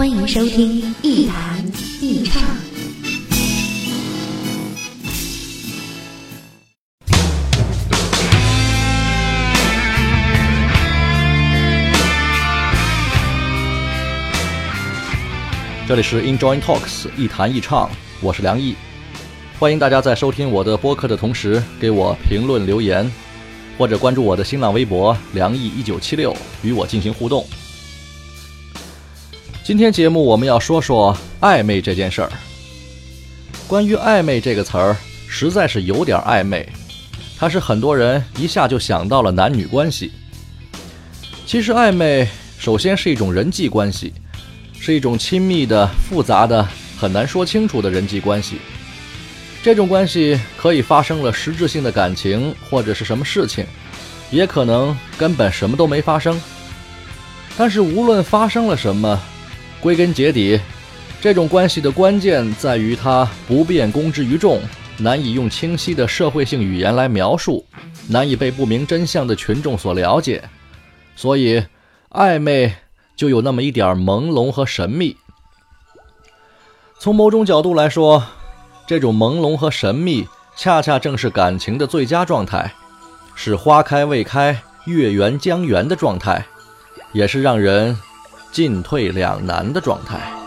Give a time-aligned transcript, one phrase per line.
[0.00, 1.62] 欢迎收听一谈
[2.00, 2.42] 一唱。
[15.86, 17.90] 这里是 Enjoy Talks 一谈一唱，
[18.22, 18.74] 我是梁毅，
[19.58, 23.12] 欢迎大家在收听我的播客的同时给我评论留言，
[23.76, 27.46] 或者关注我的新浪微博梁毅一九七六与我进行互动。
[29.70, 32.32] 今天节目我们要说说暧昧这件事儿。
[33.68, 34.96] 关于暧昧这个词儿，
[35.28, 36.68] 实在是有点暧昧，
[37.38, 40.10] 它是很多人一下就想到了男女关系。
[41.46, 44.12] 其实暧昧首先是一种人际关系。
[44.80, 46.66] 是一种亲密的、复杂的、
[46.98, 48.58] 很难说清楚的人际关系。
[49.62, 53.64] 这种关系可以发生了实质性的感情，或者是什么事情，
[54.32, 56.40] 也可能根本什么都没发生。
[57.56, 59.16] 但是无论发生了什么，
[59.80, 60.60] 归根结底，
[61.20, 64.60] 这种关系的关键在于它不便公之于众，
[64.98, 67.64] 难以用清晰的社会性语言来描述，
[68.08, 70.42] 难以被不明真相的群众所了解。
[71.16, 71.62] 所以，
[72.10, 72.74] 暧昧。
[73.16, 75.14] 就有那么一点朦胧和神秘。
[76.98, 78.24] 从某种角度来说，
[78.86, 80.26] 这种朦胧和神秘，
[80.56, 82.72] 恰恰正是感情的最佳状态，
[83.34, 86.46] 是花开未开、月圆将圆的状态，
[87.12, 87.98] 也是让人
[88.50, 90.39] 进退两难的状态。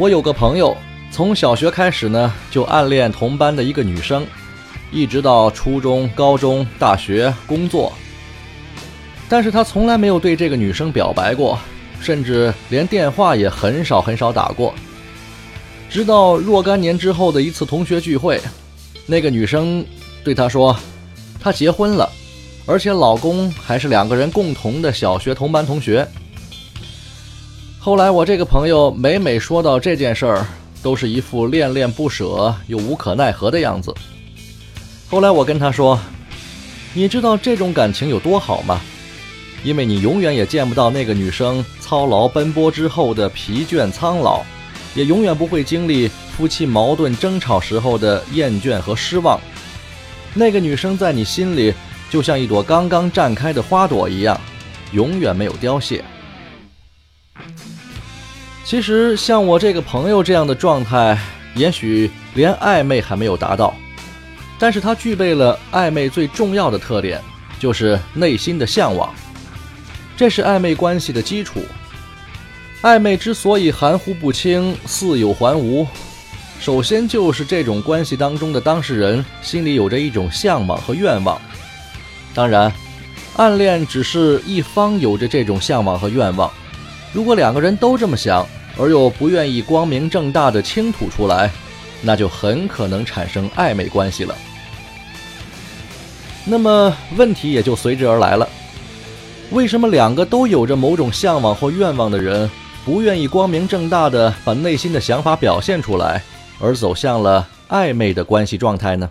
[0.00, 0.74] 我有个朋友，
[1.10, 4.26] 从小学开始呢就暗恋同班的一个女生，
[4.90, 7.92] 一直到初中、高中、大学、工作，
[9.28, 11.58] 但是他从来没有对这个女生表白过，
[12.00, 14.72] 甚至连电话也很少很少打过。
[15.90, 18.40] 直到若干年之后的一次同学聚会，
[19.04, 19.84] 那个女生
[20.24, 20.74] 对他说，
[21.38, 22.10] 她结婚了，
[22.64, 26.08] 而且老公还是两个人共同的小学同班同学。
[27.82, 30.46] 后来我这个朋友每每说到这件事儿，
[30.82, 33.94] 都是一副恋恋不舍又无可奈何的样子。
[35.08, 35.98] 后来我跟他说
[36.92, 38.82] ：“你知道这种感情有多好吗？
[39.64, 44.42] 因为你永远也见不到那个女生操劳奔波之后的疲倦苍老。”
[44.94, 49.40] 也永远不会经历夫妻矛盾争吵时候的厌倦和失望。
[50.34, 51.72] 那个女生在你心里
[52.10, 54.38] 就像一朵刚刚绽开的花朵一样，
[54.92, 56.04] 永远没有凋谢。
[58.64, 61.18] 其实像我这个朋友这样的状态，
[61.54, 63.74] 也许连暧昧还没有达到，
[64.58, 67.20] 但是他具备了暧昧最重要的特点，
[67.58, 69.12] 就是内心的向往，
[70.16, 71.62] 这是暧昧关系的基础。
[72.82, 75.86] 暧昧之所以含糊不清、似有还无，
[76.60, 81.40] 首先就是这种关系当中的当事人心里有着一种向往和愿望。
[82.34, 82.72] 当然，
[83.36, 86.50] 暗恋只是一方有着这种向往和愿望。
[87.12, 88.46] 如果两个人都这么想，
[88.78, 91.50] 而又不愿意光明正大的倾吐出来，
[92.02, 94.34] 那就很可能产生暧昧关系了。
[96.44, 98.48] 那么问题也就随之而来了：
[99.50, 102.48] 为什么两个都有着某种向往或愿望的人？
[102.82, 106.22] 不愿意光明正大的把内心的想法表现出来，
[106.58, 109.10] 而走向了暧昧的关系状态呢？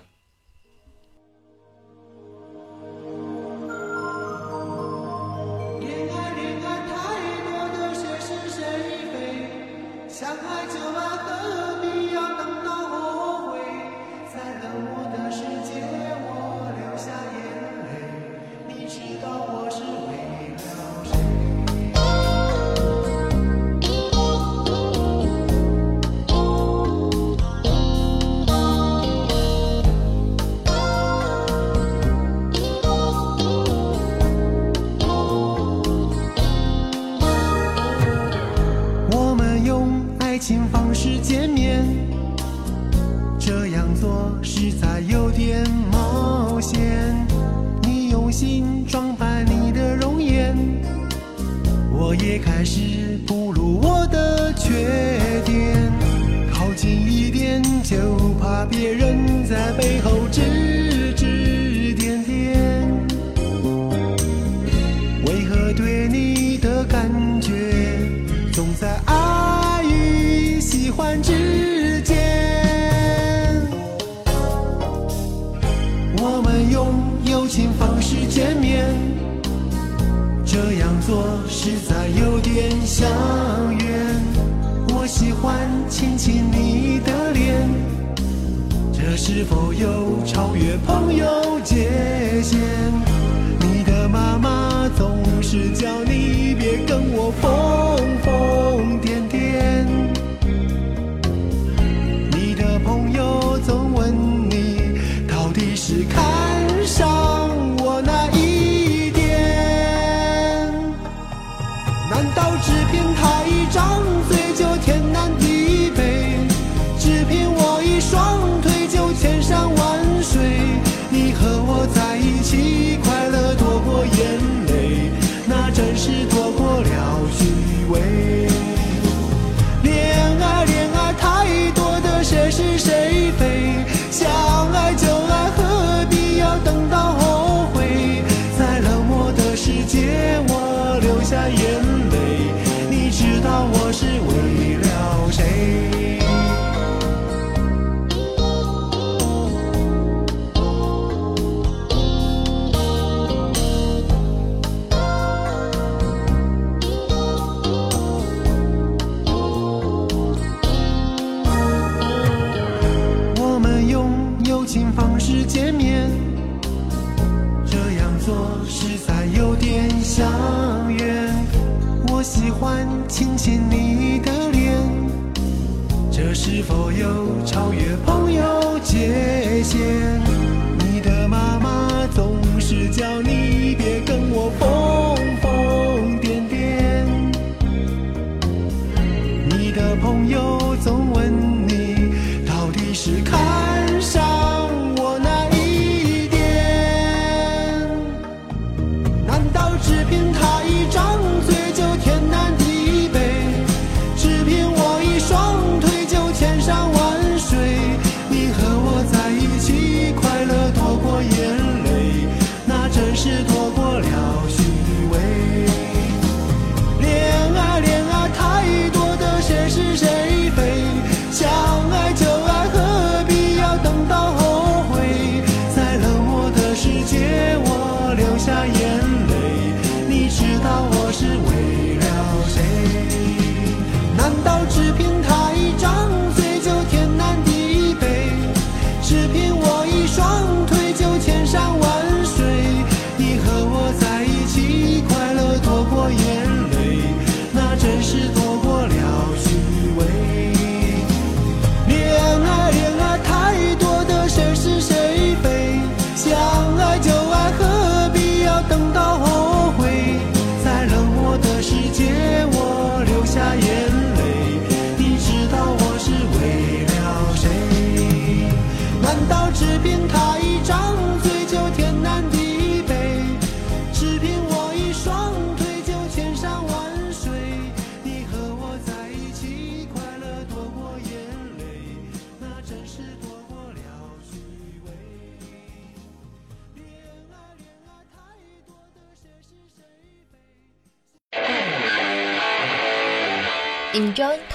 [80.62, 83.10] 这样做实在有点像
[83.78, 84.22] 远。
[84.90, 87.66] 我喜欢亲亲你的脸，
[88.92, 91.26] 这是否有超越朋友
[91.64, 91.90] 界
[92.44, 92.58] 限？
[93.62, 97.99] 你的妈妈总是叫你别跟我疯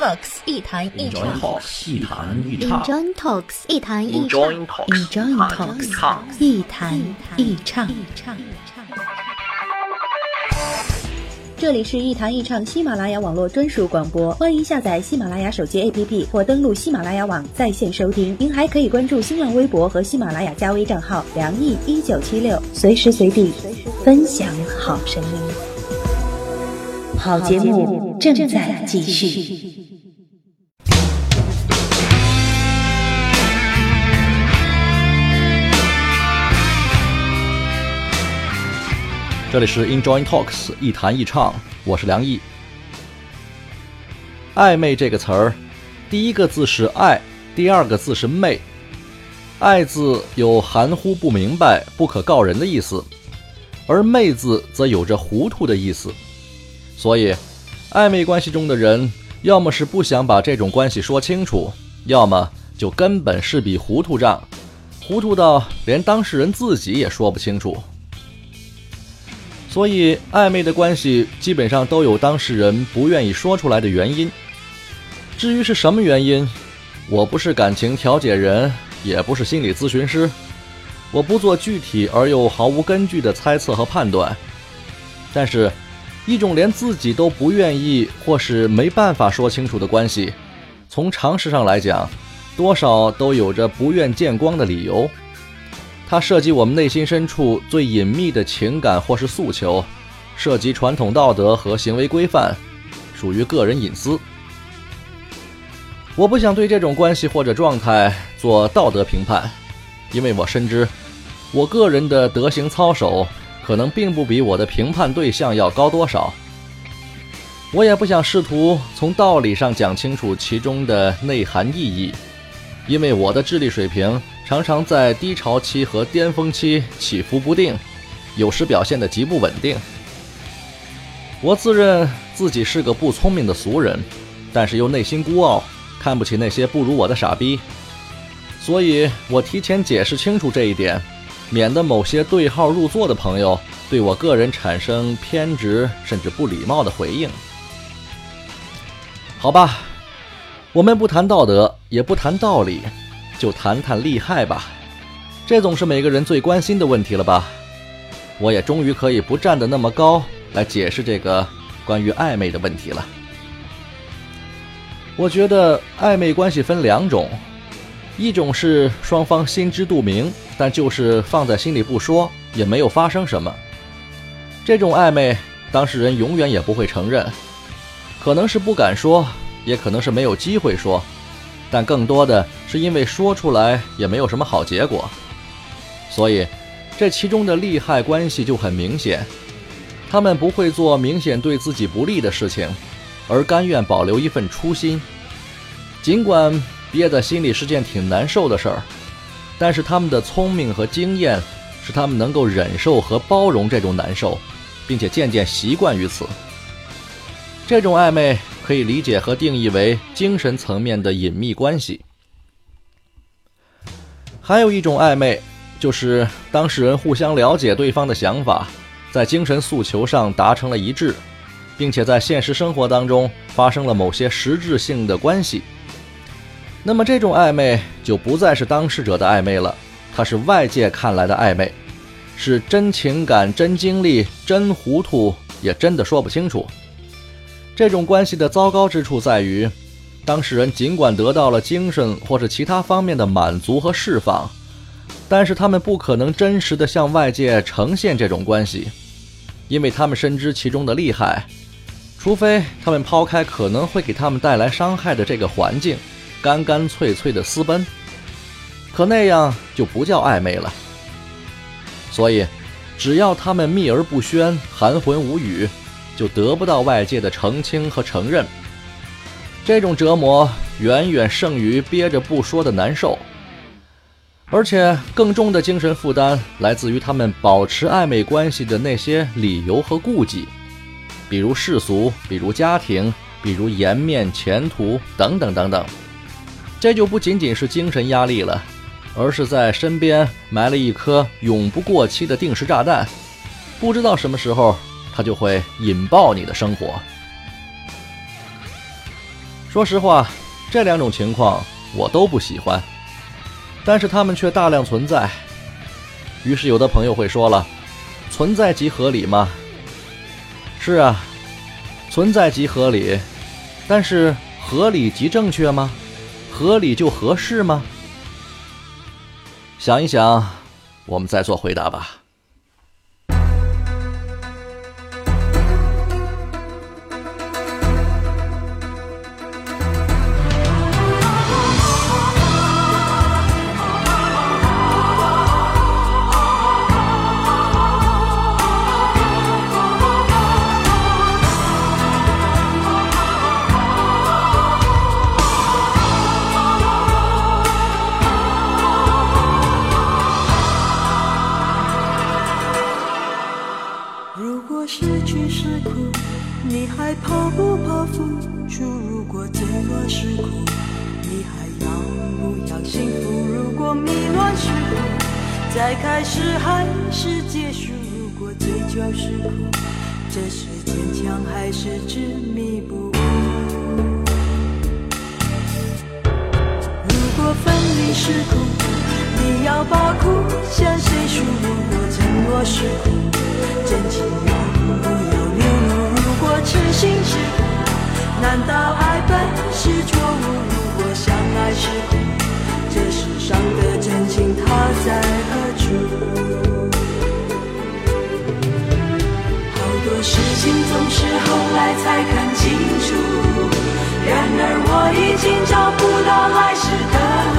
[0.05, 2.85] Talks 一谈一唱 Talks 一谈一唱。
[2.85, 6.99] Enjoy Talks 一谈一唱 Enjoy Talks Enjoy 一谈
[7.39, 8.37] 一唱 Talks 一谈一唱。
[11.57, 18.37] 这里是一谈一唱喜马拉雅网络专属广播，欢迎下载喜马拉雅手机 APP 或登录喜马拉雅网在线收听。
[18.39, 23.51] 您还可以关注新浪微博和喜马拉雅加微账号“梁毅一九七六”，随时随地
[24.05, 24.47] 分享
[24.79, 25.74] 好声音。
[27.25, 29.59] 好节目正在继续。
[39.51, 41.55] 这里是 Enjoy Talks 一谈一唱，
[41.85, 42.39] 我是梁毅。
[44.55, 45.55] 暧昧这个词儿，
[46.11, 47.19] 第一个字是爱，
[47.57, 48.61] 第二个字是昧。
[49.61, 53.03] 爱字有含糊不明白、不可告人的意思，
[53.87, 56.13] 而昧字则有着糊涂的意思。
[57.05, 57.35] 所以，
[57.91, 61.71] 暧昧关系中的人，要么是不想把这种关系说清楚，
[62.07, 64.43] 要么就根本是笔糊涂账，
[65.03, 67.77] 糊涂到连当事人自己也说不清楚。
[69.69, 74.33] 所以，暧昧的关系基本上都有当事人不愿意说出来的原因。
[75.37, 76.49] 至于是什么原因，
[77.11, 78.73] 我不是感情调解人，
[79.05, 80.31] 也不是心理咨询师，
[81.13, 84.35] 我不做具体而又毫无根据的猜测和判断。
[85.35, 85.71] 但是，
[86.27, 90.33] 一种连自己都不愿意或是没办法说清楚的关系，
[90.89, 92.09] 从常识上来讲，
[92.57, 95.09] 多少都有着不愿见光的理由。
[96.09, 99.85] 它涉及我们内心深处最隐秘的情感或是诉求，
[100.37, 102.55] 涉及传统道德和行为规范，
[103.15, 104.19] 属于个人隐私。
[106.17, 109.51] 我不想对这种关系或者状态做道德评判，
[110.13, 110.87] 因为我深知，
[111.53, 113.27] 我个人的德行操守
[113.65, 116.33] 可能并不比我的评判对象要高多少。
[117.73, 122.13] 我也不想试图从道理上讲清楚其中的内涵意义，
[122.87, 124.21] 因为我的智力水平。
[124.47, 127.75] 常常在低潮期和巅峰期起伏不定，
[128.37, 129.75] 有时表现得极不稳定。
[131.41, 133.99] 我自认自己是个不聪明的俗人，
[134.53, 135.65] 但是又内心孤傲，
[135.99, 137.59] 看不起那些不如我的傻逼。
[138.61, 141.01] 所以我提前解释清楚这一点，
[141.51, 143.59] 免得某些对号入座的朋友
[143.91, 147.29] 对我个人产生偏执甚至不礼貌的回应。
[149.39, 149.79] 好吧，
[150.73, 152.81] 我们不谈道德，也不谈道理。
[153.37, 154.67] 就谈谈利害吧，
[155.45, 157.45] 这总是每个人最关心的问题了吧？
[158.39, 161.47] 我也终于可以不站得那么高来解释这个
[161.85, 163.05] 关于暧昧的问题了。
[165.17, 167.29] 我觉得暧昧关系分两种，
[168.17, 173.53] 一种是双方心知肚明，但就是放在心里不说，也没有发生什么。
[174.65, 175.37] 这种暧昧，
[175.73, 177.27] 当事人永远也不会承认，
[178.23, 179.27] 可能是不敢说，
[179.65, 181.03] 也可能是没有机会说。
[181.71, 185.11] 但更多的是因为说出来也没有什么好结果，
[186.09, 186.47] 所以
[186.97, 189.27] 这其中的利害关系就很明显。
[190.09, 192.69] 他们不会做明显对自己不利的事情，
[193.27, 195.03] 而甘愿保留一份初心。
[196.01, 196.63] 尽管
[196.95, 198.81] 憋在心里是件挺难受的事儿，
[199.59, 201.43] 但是他们的聪明和经验
[201.85, 204.39] 使他们能够忍受和包容这种难受，
[204.87, 206.25] 并且渐渐习惯于此。
[207.67, 208.39] 这种暧昧。
[208.67, 212.01] 可以理解和定义为精神层面的隐秘关系。
[214.41, 215.39] 还有一种暧昧，
[215.79, 218.67] 就是当事人互相了解对方的想法，
[219.13, 221.15] 在精神诉求上达成了一致，
[221.77, 225.61] 并且在现实生活当中发生了某些实质性的关系。
[226.87, 229.75] 那么这种暧昧就不再是当事者的暧昧了，
[230.15, 231.73] 它是外界看来的暧昧，
[232.37, 236.67] 是真情感、真经历、真糊涂，也真的说不清楚。
[237.75, 239.67] 这种关系的糟糕之处在于，
[240.27, 244.47] 当事人尽管得到了精神或是其他方面的满足和释放，
[245.27, 248.89] 但是他们不可能真实的向外界呈现这种关系，
[249.69, 251.47] 因为他们深知其中的厉害。
[252.19, 255.97] 除非他们抛开可能会给他们带来伤害的这个环境，
[256.45, 257.87] 干干脆脆的私奔，
[258.93, 260.71] 可那样就不叫暧昧了。
[262.11, 262.45] 所以，
[262.99, 265.67] 只要他们秘而不宣、含混无语，
[266.19, 268.45] 就得不到外界的澄清和承认。
[269.65, 270.47] 这种折磨
[270.81, 273.19] 远远胜于憋着不说的难受，
[274.51, 280.47] 而且更重的精神负担来自于他们保持暧昧关系的那些理由和顾忌。
[281.31, 285.87] 比如世俗，比如家庭，比如颜面、前途等等等等，
[286.85, 288.63] 这就不仅仅是精神压力了，
[289.17, 293.09] 而是在身边埋了一颗永不过期的定时炸弹，
[293.81, 294.77] 不知道什么时候
[295.15, 297.01] 它就会引爆你的生活。
[299.73, 300.29] 说实话，
[300.71, 302.79] 这两种情况我都不喜欢，
[303.83, 305.27] 但是它们却大量存在。
[306.45, 307.67] 于是有的朋友会说了
[308.31, 309.49] ：“存在即合理吗？”
[310.79, 311.19] 是啊，
[312.11, 313.19] 存在即合理，
[313.89, 315.91] 但是合理即正确吗？
[316.57, 317.83] 合理就合适吗？
[319.81, 320.49] 想一想，
[321.05, 322.24] 我们再做回答吧。
[365.87, 367.93] 再开始还是结束？
[368.17, 369.51] 如果追求是苦，
[370.31, 372.21] 这是坚强还是执
[372.55, 373.13] 迷不悟？
[377.07, 378.57] 如果分离是苦，
[379.37, 380.25] 你要把苦
[380.71, 381.45] 向谁诉？
[381.45, 382.17] 如果承
[382.49, 383.11] 诺是苦，
[383.85, 385.65] 真情要不要流露？
[386.17, 387.63] 如果痴心是苦，
[388.41, 389.39] 难道爱本
[389.71, 390.45] 是错误？
[390.71, 392.17] 如果相爱是苦，
[392.95, 394.63] 这世上的真情它
[395.05, 395.53] 在何
[395.83, 395.83] 处？
[399.75, 402.63] 好多事情总是后来才看清
[403.03, 403.19] 楚，
[404.25, 407.19] 然而我已经找不到来时的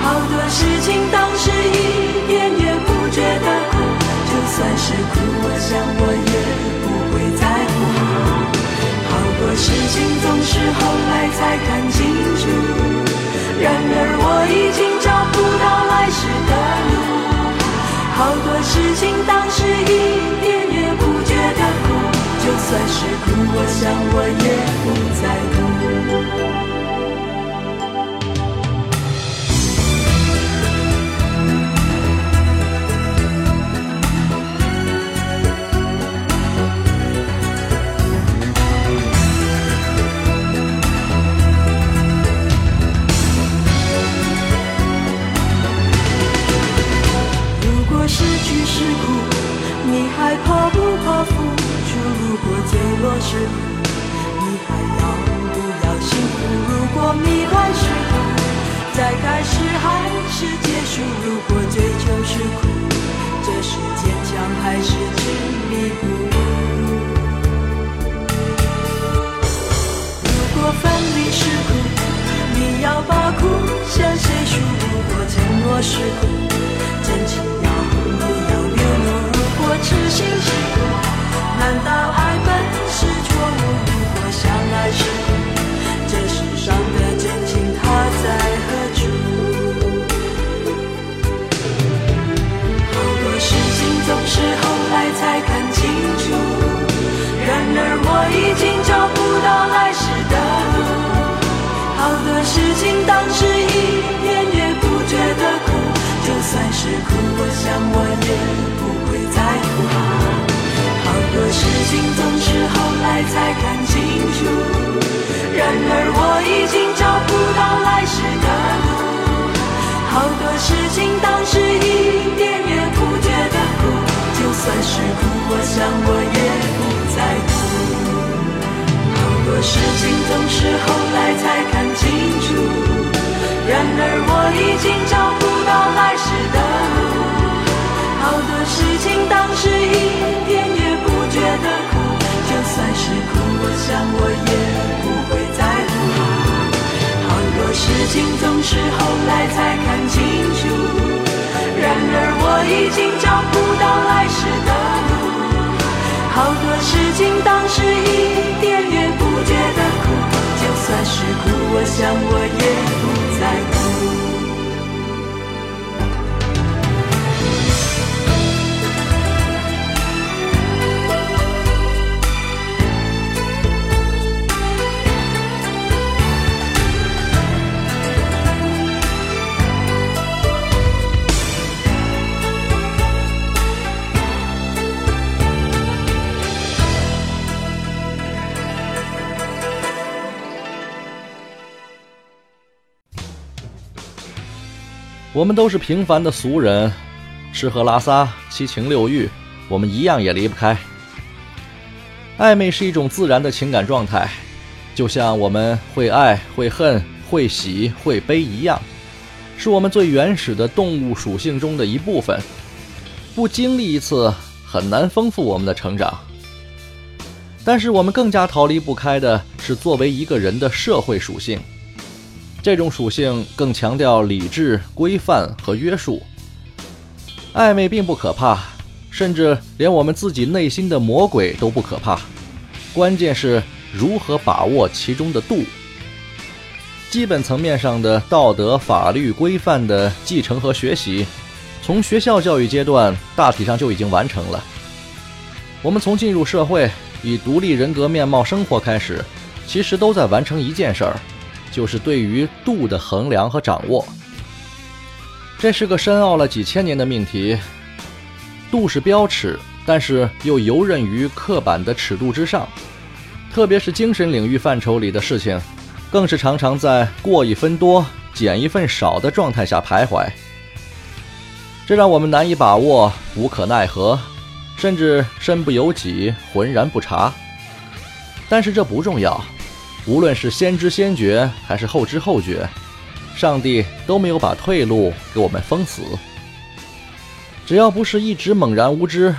[0.00, 3.76] 好多事情当时一点也不觉得苦，
[4.24, 6.34] 就算是苦，我想我也
[6.80, 7.76] 不会在乎。
[9.12, 12.00] 好多事情总是后来才看清
[12.40, 12.48] 楚，
[13.58, 16.52] 然而我已经找不到来时的
[16.88, 16.94] 路。
[18.16, 19.92] 好多事情当时一
[20.40, 21.88] 点也不觉得苦，
[22.44, 23.80] 就算是苦，我想
[24.12, 24.46] 我也
[53.28, 53.50] 是苦，
[54.38, 55.02] 你还要
[55.52, 56.38] 不要幸福？
[56.70, 58.14] 如果迷乱是苦，
[58.94, 59.50] 再开始
[59.82, 59.84] 还
[60.30, 61.02] 是结束？
[61.24, 62.58] 如果追求是苦，
[63.42, 64.30] 这是坚强
[64.62, 64.94] 还是
[113.16, 113.96] 来才看清
[114.36, 114.44] 楚
[115.56, 118.46] 然而我已经找不到来时的
[118.84, 118.92] 路
[120.12, 123.88] 好多事情当时一点也不觉得苦
[124.36, 126.44] 就算是苦我想我也
[126.76, 126.80] 不
[127.16, 127.56] 在乎。
[129.16, 132.04] 好多事情总是后来才看清
[132.44, 132.46] 楚
[133.66, 136.56] 然而我已经找不到来时的
[137.00, 137.16] 路
[138.20, 140.25] 好多事情当时一
[143.86, 144.52] 想我也
[144.98, 145.94] 不会在乎。
[147.28, 150.18] 好多事情总是后来才看清
[150.58, 150.66] 楚，
[151.78, 154.70] 然而我已经找不到来时的
[155.06, 155.14] 路。
[156.34, 160.04] 好多事情当时一点也不觉得苦，
[160.58, 162.66] 就算是苦，我想我也
[162.98, 163.06] 不
[163.38, 163.65] 在乎。
[195.36, 196.90] 我们都是平凡的俗人，
[197.52, 199.28] 吃喝拉撒、七情六欲，
[199.68, 200.74] 我们一样也离不开。
[202.38, 204.30] 暧昧是一种自然的情感状态，
[204.94, 208.80] 就像我们会爱、会恨、会喜、会悲一样，
[209.58, 212.40] 是我们最原始的动物属性中的一部分。
[213.34, 214.32] 不经历一次，
[214.66, 216.18] 很难丰富我们的成长。
[217.62, 221.60] 但是我们更加逃离不开的是作为一个人的社会属性。
[222.66, 226.20] 这种属性更强调理智、规范和约束。
[227.54, 228.58] 暧昧并不可怕，
[229.08, 232.18] 甚至连我们自己内心的魔鬼都不可怕，
[232.92, 235.62] 关键是如何把握其中的度。
[237.08, 241.24] 基本层面上的道德、法律规范的继承和学习，
[241.84, 244.64] 从学校教育阶段大体上就已经完成了。
[245.82, 246.90] 我们从进入社会，
[247.22, 249.24] 以独立人格面貌生活开始，
[249.68, 251.16] 其实都在完成一件事儿。
[251.70, 254.06] 就是对于度的衡量和掌握，
[255.58, 257.58] 这是个深奥了几千年的命题。
[258.70, 262.68] 度是标尺，但是又游刃于刻板的尺度之上，
[263.54, 265.60] 特别是精神领域范畴里的事情，
[266.10, 270.26] 更是常常在过一分多、减一份少的状态下徘徊。
[271.86, 274.18] 这让我们难以把握，无可奈何，
[274.76, 277.32] 甚至身不由己、浑然不察。
[278.48, 279.40] 但是这不重要。
[280.06, 282.68] 无论是先知先觉还是后知后觉，
[283.34, 286.02] 上帝都没有把退路给我们封死。
[287.66, 289.34] 只要不是一直猛然无知，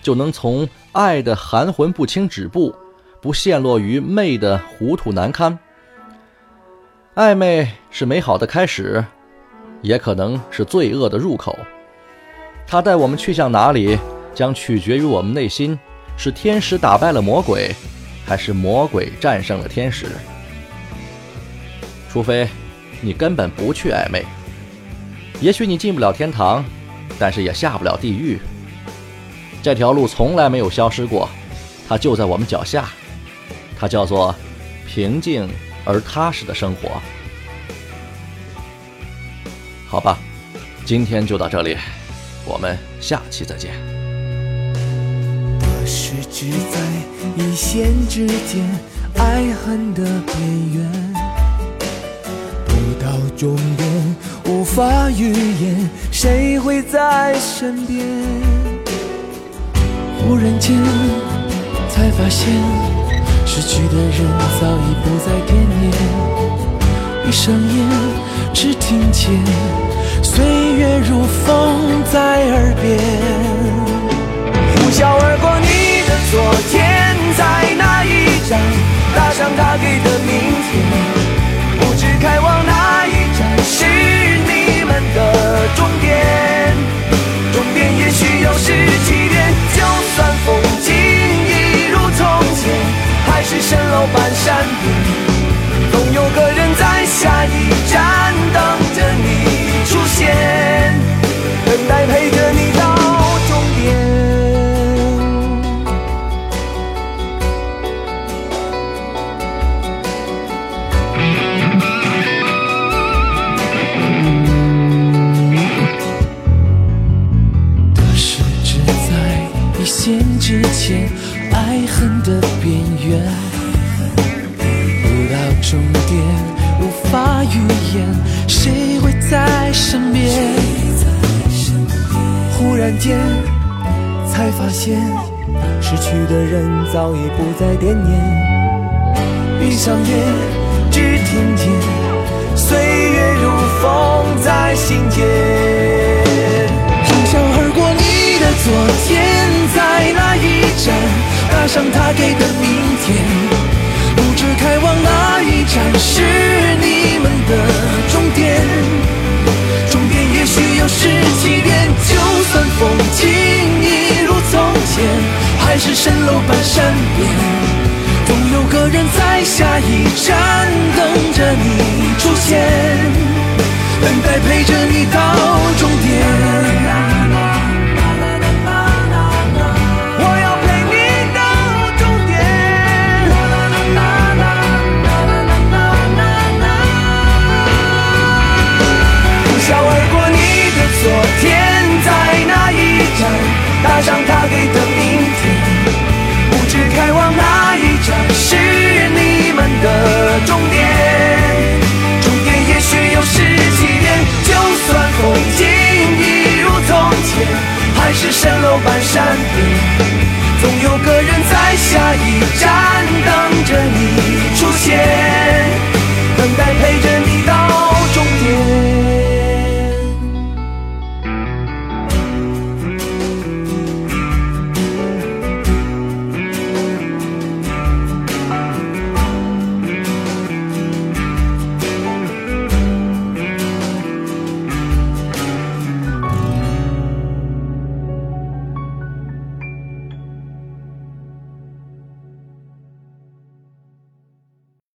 [0.00, 2.72] 就能从爱的含混不清止步，
[3.20, 5.58] 不陷落于媚的糊涂难堪。
[7.16, 9.04] 暧昧是美好的开始，
[9.82, 11.58] 也可能是罪恶的入口。
[12.64, 13.98] 它带我们去向哪里，
[14.32, 15.76] 将取决于我们内心
[16.16, 17.74] 是天使打败了魔鬼。
[18.26, 20.06] 还是魔鬼战胜了天使，
[22.10, 22.48] 除非
[23.00, 24.24] 你根本不去暧昧。
[25.40, 26.64] 也许你进不了天堂，
[27.18, 28.38] 但是也下不了地狱。
[29.62, 31.28] 这条路从来没有消失过，
[31.88, 32.88] 它就在我们脚下。
[33.78, 34.34] 它叫做
[34.88, 35.48] 平静
[35.84, 37.00] 而踏实的生活。
[39.86, 40.18] 好吧，
[40.84, 41.76] 今天就到这里，
[42.44, 43.95] 我们下期再见。
[46.30, 46.78] 只在
[47.36, 48.64] 一线之间，
[49.16, 50.36] 爱恨的边
[50.74, 51.14] 缘，
[52.66, 58.06] 不到终点，无法预言谁会在身边。
[60.18, 60.76] 忽然间，
[61.88, 62.52] 才发现
[63.46, 64.26] 失去的人
[64.60, 65.92] 早已不再惦念。
[67.24, 67.86] 闭上眼，
[68.52, 69.30] 只听见
[70.22, 70.44] 岁
[70.76, 71.95] 月如风
[79.56, 80.30] 他给的明
[80.66, 80.72] 天，
[81.78, 86.06] 不知开往哪一站是你们的终点。
[87.52, 88.66] 终点也许又是
[89.04, 89.78] 起点，就
[90.14, 90.48] 算风
[90.82, 92.74] 景一如从前，
[93.26, 94.44] 还是蜃楼般闪
[94.82, 94.84] 电，
[95.92, 98.56] 总有个人在下一站等
[98.94, 100.34] 着你出现，
[101.64, 102.45] 等待陪着
[129.88, 130.28] 身边。
[132.58, 133.16] 忽然间，
[134.28, 135.00] 才发现
[135.80, 138.10] 失去的人早已不再惦念。
[139.60, 140.10] 闭上眼，
[140.90, 141.68] 只听见
[142.56, 143.48] 岁月如
[143.80, 145.24] 风在心间。
[147.04, 148.66] 呼啸而过你的昨
[149.06, 149.14] 天
[149.72, 149.78] 在
[150.14, 150.90] 哪一站？
[151.48, 152.66] 搭，上他给的明
[153.06, 153.06] 天，
[154.16, 156.10] 不知开往哪一站是
[156.82, 157.50] 你们的
[158.10, 158.44] 终点。
[160.88, 161.08] 是
[161.40, 162.14] 起点，就
[162.50, 163.28] 算风景
[163.82, 165.04] 一如从前，
[165.58, 167.28] 还是蜃楼般善变。
[168.26, 172.60] 总有个人在下一站等着你出现，
[174.00, 175.18] 等待陪着你到
[175.78, 176.55] 终点。
[208.36, 209.35] 蜃楼半山。